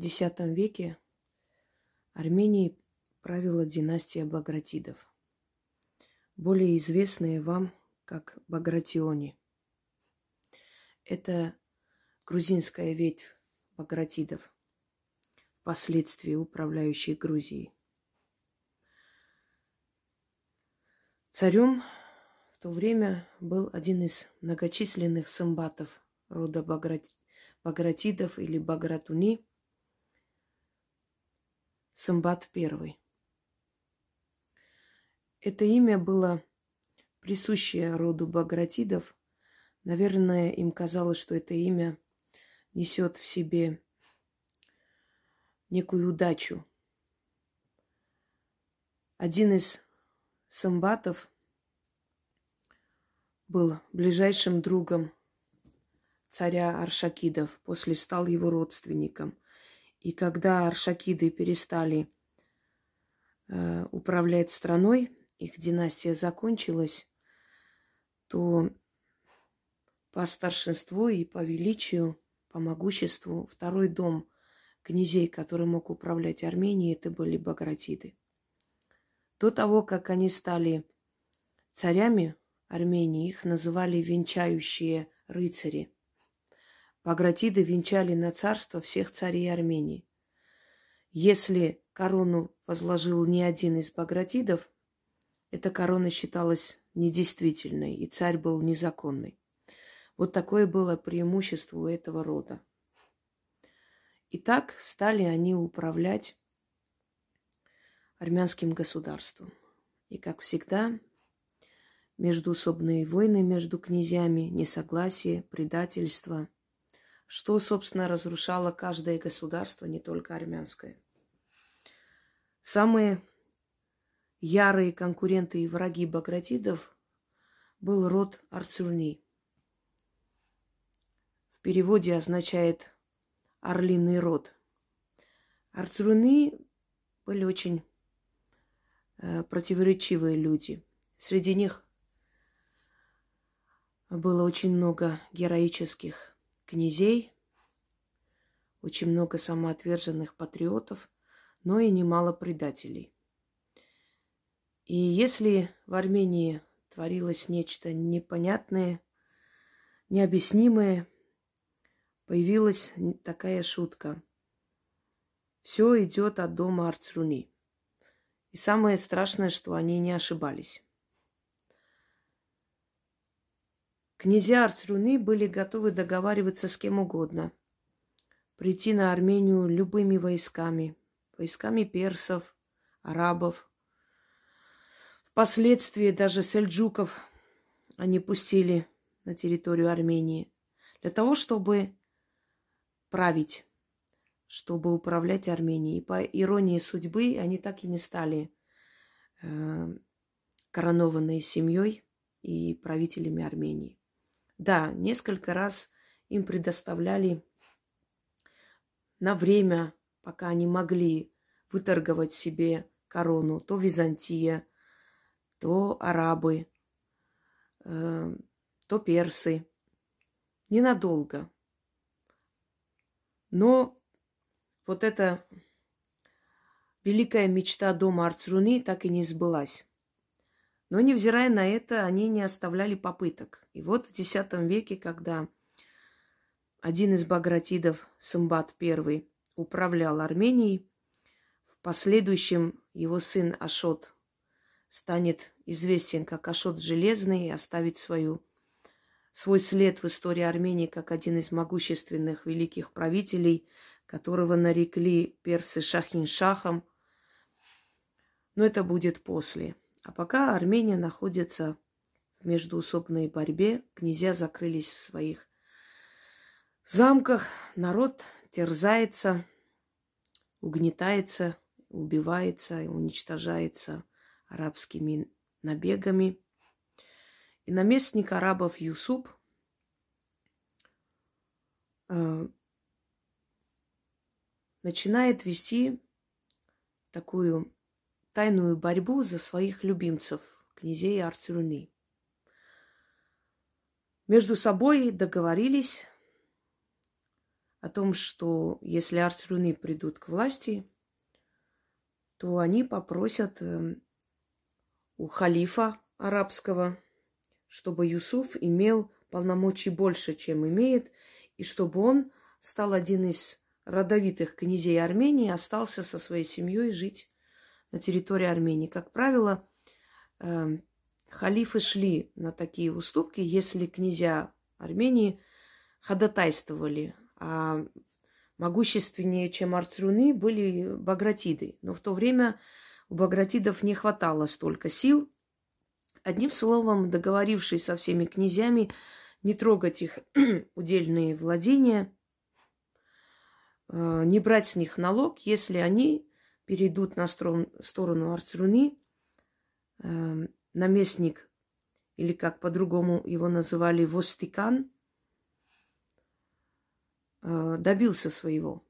[0.00, 0.96] X веке
[2.12, 2.78] Арменией
[3.20, 5.12] правила династия Багратидов,
[6.36, 7.72] более известная вам
[8.04, 9.36] как Багратиони.
[11.04, 11.56] Это
[12.24, 13.36] грузинская ветвь
[13.76, 14.54] Багратидов,
[15.62, 17.72] впоследствии управляющей Грузией.
[21.32, 21.82] Царем
[22.52, 26.62] в то время был один из многочисленных самбатов рода
[27.64, 29.44] Багратидов или Багратуни,
[32.00, 32.96] Самбат I.
[35.40, 36.44] Это имя было
[37.18, 39.16] присущее роду Багратидов.
[39.82, 41.98] Наверное, им казалось, что это имя
[42.72, 43.82] несет в себе
[45.70, 46.64] некую удачу.
[49.16, 49.82] Один из
[50.48, 51.28] самбатов
[53.48, 55.12] был ближайшим другом
[56.30, 59.36] царя Аршакидов, после стал его родственником.
[60.00, 62.08] И когда Аршакиды перестали
[63.48, 67.08] э, управлять страной, их династия закончилась,
[68.28, 68.70] то
[70.12, 74.28] по старшинству и по величию, по могуществу второй дом
[74.82, 78.16] князей, который мог управлять Арменией, это были Багратиды.
[79.38, 80.84] До того, как они стали
[81.72, 82.36] царями
[82.68, 85.92] Армении, их называли венчающие рыцари–
[87.08, 90.06] Багратиды венчали на царство всех царей Армении.
[91.10, 94.68] Если корону возложил не один из Багратидов,
[95.50, 99.40] эта корона считалась недействительной, и царь был незаконный.
[100.18, 102.60] Вот такое было преимущество у этого рода.
[104.28, 106.36] И так стали они управлять
[108.18, 109.54] армянским государством.
[110.10, 111.00] И, как всегда,
[112.18, 116.48] междуусобные войны между князьями, несогласие, предательство–
[117.28, 120.98] что, собственно, разрушало каждое государство, не только армянское.
[122.62, 123.22] Самые
[124.40, 126.96] ярые конкуренты и враги Багратидов
[127.80, 129.22] был род Арцюрни.
[131.50, 132.90] В переводе означает
[133.60, 134.54] «орлиный род».
[135.72, 136.66] Арцюрни
[137.26, 137.84] были очень
[139.18, 140.82] э, противоречивые люди.
[141.18, 141.84] Среди них
[144.08, 146.27] было очень много героических
[146.68, 147.32] князей,
[148.82, 151.08] очень много самоотверженных патриотов,
[151.64, 153.12] но и немало предателей.
[154.84, 159.00] И если в Армении творилось нечто непонятное,
[160.10, 161.08] необъяснимое,
[162.26, 162.92] появилась
[163.24, 164.22] такая шутка.
[165.62, 167.50] Все идет от дома Арцруни.
[168.52, 170.82] И самое страшное, что они не ошибались.
[174.18, 177.52] Князья Арцруны были готовы договариваться с кем угодно,
[178.56, 180.96] прийти на Армению любыми войсками,
[181.36, 182.56] войсками персов,
[183.02, 183.70] арабов.
[185.22, 187.20] Впоследствии даже сельджуков
[187.96, 188.88] они пустили
[189.24, 190.52] на территорию Армении
[191.00, 191.96] для того, чтобы
[193.10, 193.68] править,
[194.48, 195.98] чтобы управлять Арменией.
[195.98, 198.52] И по иронии судьбы они так и не стали
[199.42, 199.94] э,
[200.72, 202.02] коронованной семьей
[202.42, 203.97] и правителями Армении.
[204.58, 205.90] Да, несколько раз
[206.28, 207.44] им предоставляли
[209.20, 211.32] на время, пока они могли
[211.70, 214.66] выторговать себе корону, то Византия,
[215.58, 216.68] то арабы,
[217.84, 218.34] э,
[218.86, 219.66] то персы.
[220.70, 221.50] Ненадолго.
[223.50, 223.98] Но
[224.86, 225.46] вот эта
[227.04, 229.87] великая мечта дома Арцруни так и не сбылась.
[230.90, 233.66] Но, невзирая на это, они не оставляли попыток.
[233.74, 235.48] И вот в X веке, когда
[236.80, 240.88] один из Багратидов, Самбат I, управлял Арменией,
[241.66, 244.14] в последующем его сын Ашот
[244.88, 248.42] станет известен как Ашот Железный и оставит свою,
[249.32, 253.68] свой след в истории Армении как один из могущественных великих правителей,
[254.06, 256.82] которого нарекли персы Шахин-Шахом.
[258.54, 259.76] Но это будет после.
[260.08, 261.76] А пока Армения находится
[262.40, 265.46] в междуусобной борьбе, князья закрылись в своих
[266.86, 267.46] замках,
[267.76, 269.44] народ терзается,
[270.62, 271.58] угнетается,
[271.90, 274.02] убивается уничтожается
[274.46, 276.40] арабскими набегами.
[277.66, 279.28] И наместник арабов Юсуп
[282.08, 282.48] э,
[284.82, 286.02] начинает вести
[287.10, 287.70] такую
[288.38, 290.40] тайную борьбу за своих любимцев,
[290.76, 291.92] князей Арцюрни.
[294.28, 296.04] Между собой договорились
[297.80, 300.88] о том, что если арцруны придут к власти,
[302.36, 303.96] то они попросят э,
[305.16, 306.96] у халифа арабского,
[307.66, 311.10] чтобы Юсуф имел полномочий больше, чем имеет,
[311.56, 312.30] и чтобы он
[312.60, 317.28] стал один из родовитых князей Армении, остался со своей семьей жить
[317.92, 318.86] на территории Армении.
[318.86, 319.66] Как правило,
[320.40, 320.78] э,
[321.28, 325.40] халифы шли на такие уступки, если князья Армении
[326.00, 327.84] ходатайствовали, а
[328.58, 331.78] могущественнее, чем арцруны, были багратиды.
[331.82, 332.60] Но в то время
[333.08, 335.30] у багратидов не хватало столько сил.
[336.22, 338.90] Одним словом, договорившись со всеми князьями
[339.42, 340.18] не трогать их
[340.74, 342.12] удельные владения,
[343.88, 346.27] э, не брать с них налог, если они
[346.68, 348.98] перейдут на сторону Арцруны,
[350.00, 351.48] э, наместник,
[352.16, 354.90] или как по-другому его называли, Востикан,
[357.40, 358.86] э, добился своего.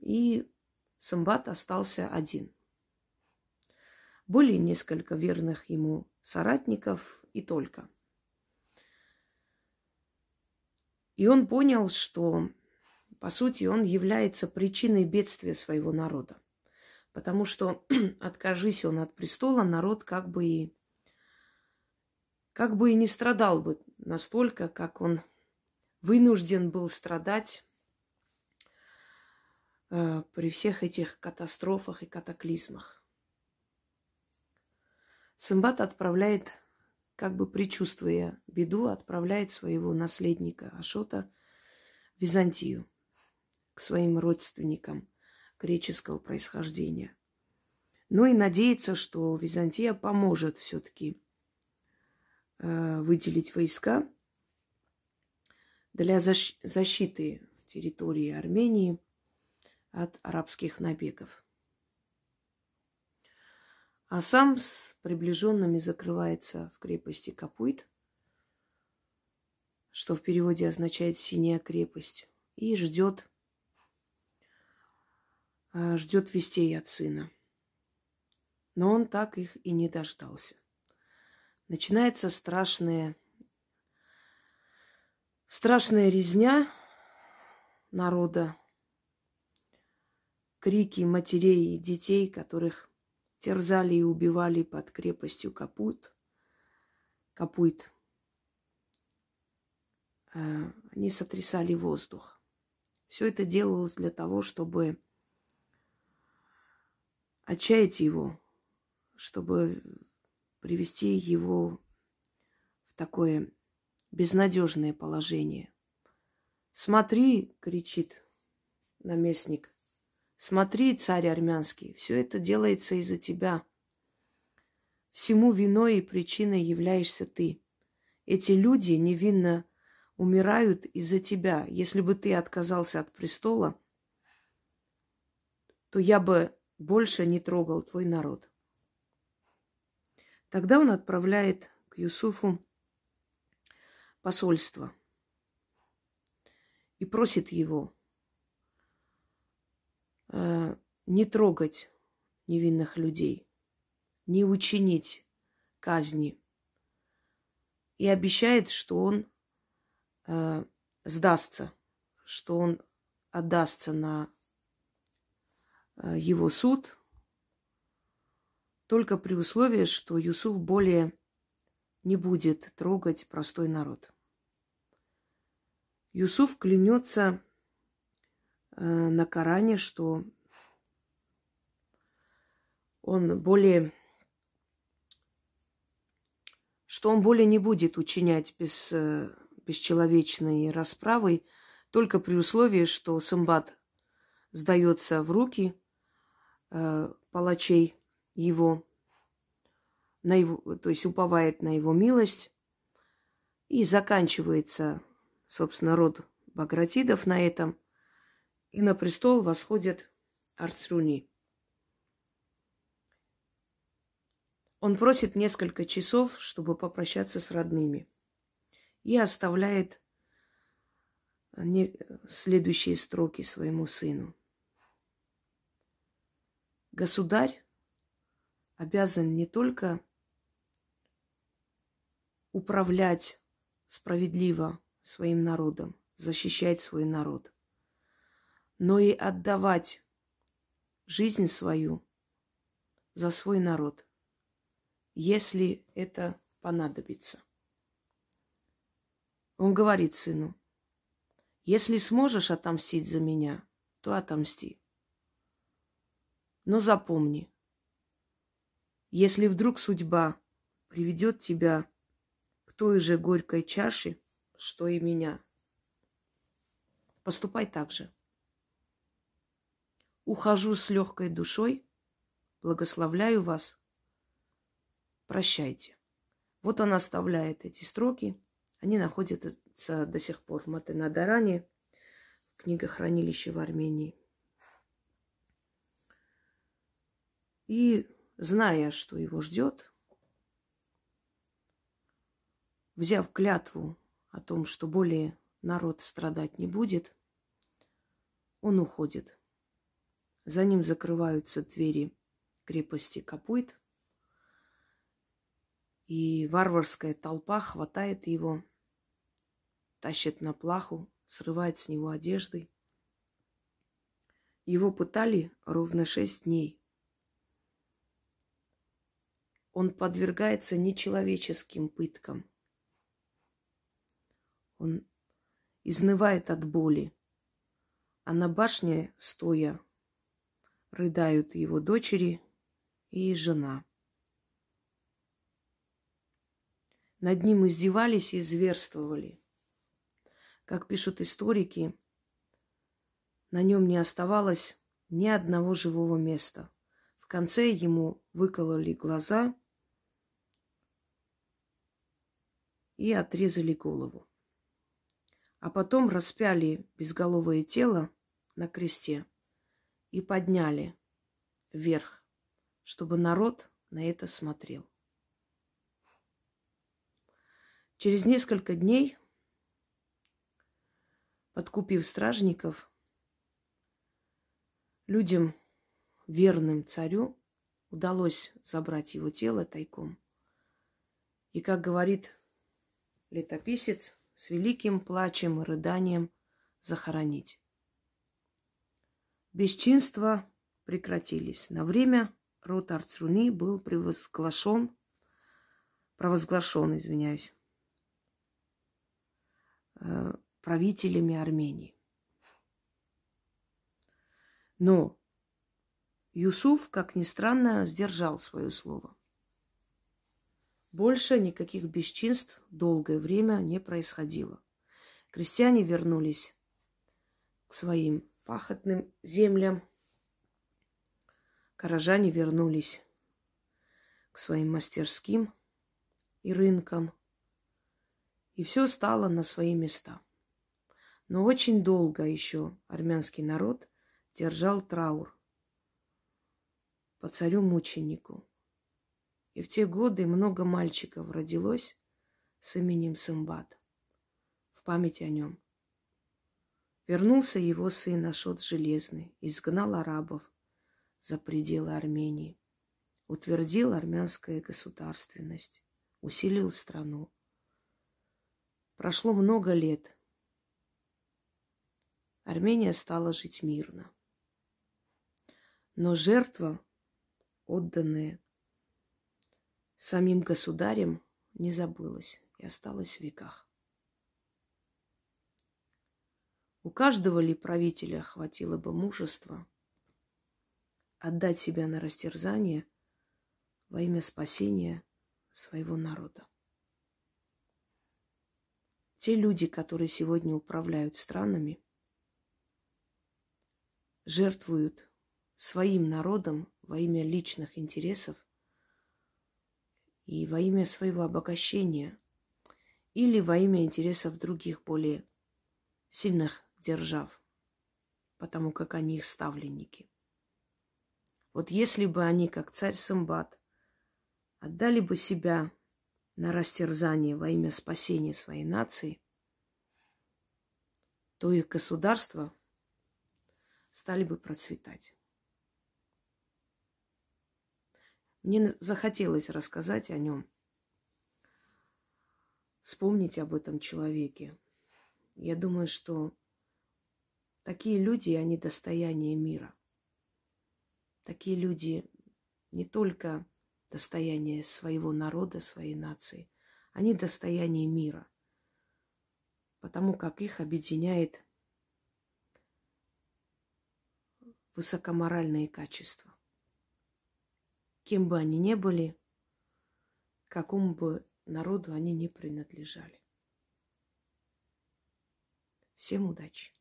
[0.00, 0.50] И
[0.98, 2.52] Самбат остался один.
[4.26, 7.88] Были несколько верных ему соратников и только.
[11.14, 12.50] И он понял, что,
[13.20, 16.39] по сути, он является причиной бедствия своего народа.
[17.12, 17.84] Потому что,
[18.20, 20.76] откажись он от престола, народ как бы и
[22.52, 25.22] как бы и не страдал бы настолько, как он
[26.02, 27.64] вынужден был страдать
[29.90, 33.02] э, при всех этих катастрофах и катаклизмах.
[35.36, 36.50] Сымбат отправляет,
[37.16, 41.32] как бы предчувствуя беду, отправляет своего наследника Ашота
[42.16, 42.90] в Византию
[43.72, 45.08] к своим родственникам
[45.60, 47.16] греческого происхождения.
[48.08, 51.22] Ну и надеется, что Византия поможет все-таки
[52.58, 54.08] э, выделить войска
[55.92, 58.98] для защ- защиты территории Армении
[59.92, 61.44] от арабских набегов
[64.10, 67.86] а сам с приближенными закрывается в крепости Капуит,
[69.92, 73.29] что в переводе означает синяя крепость, и ждет,
[75.74, 77.30] ждет вестей от сына.
[78.74, 80.56] Но он так их и не дождался.
[81.68, 83.16] Начинается страшная,
[85.46, 86.68] страшная резня
[87.90, 88.56] народа,
[90.58, 92.90] крики матерей и детей, которых
[93.40, 96.12] терзали и убивали под крепостью Капут,
[97.34, 97.90] Капуит.
[100.34, 102.40] Э, они сотрясали воздух.
[103.08, 105.02] Все это делалось для того, чтобы
[107.50, 108.40] отчаять его,
[109.16, 109.82] чтобы
[110.60, 111.80] привести его
[112.84, 113.50] в такое
[114.12, 115.72] безнадежное положение.
[116.70, 118.14] Смотри, кричит
[119.00, 119.74] наместник,
[120.36, 123.64] Смотри, царь армянский, все это делается из-за тебя.
[125.12, 127.60] Всему виной и причиной являешься ты.
[128.26, 129.64] Эти люди невинно
[130.16, 131.66] умирают из-за тебя.
[131.68, 133.78] Если бы ты отказался от престола,
[135.90, 138.50] то я бы больше не трогал твой народ.
[140.48, 142.58] Тогда он отправляет к Юсуфу
[144.22, 144.92] посольство
[146.98, 147.94] и просит его
[150.28, 151.90] э, не трогать
[152.46, 153.46] невинных людей,
[154.26, 155.26] не учинить
[155.80, 156.40] казни.
[157.98, 159.30] И обещает, что он
[160.26, 160.64] э,
[161.04, 161.74] сдастся,
[162.24, 162.80] что он
[163.30, 164.32] отдастся на
[166.02, 166.98] его суд,
[168.86, 171.12] только при условии, что Юсуф более
[172.02, 174.12] не будет трогать простой народ.
[176.12, 177.42] Юсуф клянется
[178.80, 180.24] Э, на Коране, что
[183.02, 183.92] он более
[186.86, 189.28] что он более не будет учинять без, э,
[189.66, 191.44] бесчеловечной расправы,
[191.90, 193.78] только при условии, что Сымбат
[194.52, 195.79] сдается в руки
[196.70, 197.96] э, палачей
[198.34, 198.86] его,
[200.22, 202.52] на его, то есть уповает на его милость,
[203.68, 205.00] и заканчивается,
[205.46, 206.20] собственно, род
[206.54, 207.78] Багратидов на этом–
[208.72, 210.08] и на престол восходит
[210.56, 211.28] Арцруни.
[214.80, 218.08] Он просит несколько часов, чтобы попрощаться с родными,
[219.02, 220.00] и оставляет
[222.26, 224.34] следующие строки своему сыну.
[226.92, 227.64] Государь
[228.76, 230.00] обязан не только
[232.52, 233.40] управлять
[233.86, 237.52] справедливо своим народом, защищать свой народ–
[238.80, 240.02] но и отдавать
[241.04, 242.02] жизнь свою
[243.12, 244.06] за свой народ,
[245.14, 247.42] если это понадобится.
[249.58, 250.58] Он говорит сыну,
[251.64, 253.62] если сможешь отомстить за меня,
[254.00, 254.79] то отомсти.
[256.64, 257.50] Но запомни,
[259.10, 260.40] если вдруг судьба
[260.88, 261.88] приведет тебя
[262.64, 264.20] к той же горькой чаше,
[264.56, 265.42] что и меня,
[267.22, 268.12] поступай так же.
[270.24, 271.84] Ухожу с легкой душой,
[272.62, 273.80] благословляю вас,
[275.26, 275.96] прощайте.
[276.62, 278.38] Вот он оставляет эти строки.
[278.80, 279.56] Они находятся
[280.06, 281.66] до сих пор в Матенадаране,
[282.52, 284.19] в книгохранилище в Армении.
[287.70, 289.94] И зная, что его ждет,
[292.96, 293.96] взяв клятву
[294.30, 297.14] о том, что более народ страдать не будет,
[298.60, 299.38] он уходит.
[300.44, 302.12] За ним закрываются двери
[302.64, 303.78] крепости Капуйт,
[306.08, 308.64] и варварская толпа хватает его,
[310.00, 312.68] тащит на плаху, срывает с него одежды.
[314.66, 316.79] Его пытали ровно шесть дней.
[319.80, 322.44] Он подвергается нечеловеческим пыткам.
[324.76, 325.08] Он
[325.84, 327.14] изнывает от боли.
[328.24, 329.80] А на башне, стоя,
[330.90, 332.42] рыдают его дочери
[333.10, 333.82] и жена–
[337.20, 339.42] Над ним издевались и зверствовали.
[340.66, 341.98] Как пишут историки,
[343.50, 346.70] на нем не оставалось ни одного живого места.
[347.18, 349.54] В конце ему выкололи глаза
[353.00, 354.28] и отрезали голову.
[355.60, 358.10] А потом распяли безголовое тело
[358.56, 359.24] на кресте
[360.10, 360.94] и подняли
[361.72, 362.22] вверх,
[362.82, 364.86] чтобы народ на это смотрел.
[367.96, 369.16] Через несколько дней,
[371.54, 372.90] подкупив стражников,
[375.06, 375.54] людям,
[376.26, 377.34] верным царю,
[377.88, 380.18] удалось забрать его тело тайком.
[381.54, 382.36] И, как говорит
[383.30, 386.30] летописец, с великим плачем и рыданием
[386.80, 387.60] захоронить.
[389.52, 390.50] Бесчинства
[390.84, 391.70] прекратились.
[391.70, 394.96] На время род Арцруни был превозглашен,
[396.16, 397.54] провозглашен, извиняюсь,
[400.00, 400.32] Э,
[400.62, 401.94] правителями Армении.
[404.78, 405.18] Но
[406.32, 409.14] Юсуф, как ни странно, сдержал свое слово.
[410.92, 414.62] Больше никаких бесчинств долгое время не происходило.
[415.30, 416.54] Крестьяне вернулись
[417.68, 419.88] к своим пахотным землям.
[421.76, 423.02] Горожане вернулись
[424.32, 425.54] к своим мастерским
[426.42, 427.12] и рынкам–
[428.60, 430.20] и все стало на свои места.
[431.28, 433.88] Но очень долго еще армянский народ
[434.34, 435.34] держал траур
[437.20, 438.46] по царю-мученику.
[439.60, 441.98] И в те годы много мальчиков родилось
[442.60, 443.78] с именем Сымбат
[444.70, 445.62] в память о нем.
[447.06, 450.50] Вернулся его сын Ашот Железный, изгнал арабов
[451.20, 452.58] за пределы Армении,
[453.26, 455.84] утвердил армянская государственность,
[456.22, 457.30] усилил страну.
[458.96, 460.16] Прошло много лет.
[462.44, 464.10] Армения стала жить мирно.
[465.96, 466.80] Но жертва,
[467.66, 468.40] отданная
[470.00, 473.68] самим государем, не забылась и осталась в веках.
[476.82, 479.66] У каждого ли правителя хватило бы мужества
[481.18, 482.86] отдать себя на растерзание
[483.90, 485.04] во имя спасения
[485.52, 486.46] своего народа?
[489.18, 491.78] Те люди, которые сегодня управляют странами,
[494.24, 495.10] жертвуют
[495.58, 498.42] своим народом во имя личных интересов
[500.30, 502.16] и во имя своего обогащения
[503.14, 505.26] или во имя интересов других более
[506.08, 507.42] сильных держав,
[508.36, 510.08] потому как они их ставленники.
[511.52, 513.58] Вот если бы они, как царь Самбат,
[514.60, 515.72] отдали бы себя
[516.36, 519.20] на растерзание во имя спасения своей нации,
[521.38, 522.54] то их государства
[523.90, 525.12] стали бы процветать.
[528.42, 530.48] Мне захотелось рассказать о нем,
[532.82, 534.58] вспомнить об этом человеке.
[535.34, 536.34] Я думаю, что
[537.62, 539.74] Такие люди, они достояние мира.
[541.24, 542.10] Такие люди
[542.72, 543.46] не только
[543.90, 546.50] достояние своего народа, своей нации,
[546.92, 548.26] они достояние мира.
[549.80, 551.44] Потому как их объединяет
[554.74, 556.34] высокоморальные качества.
[558.10, 559.16] Кем бы они ни были,
[560.48, 563.22] какому бы народу они не принадлежали.
[565.94, 566.72] Всем удачи!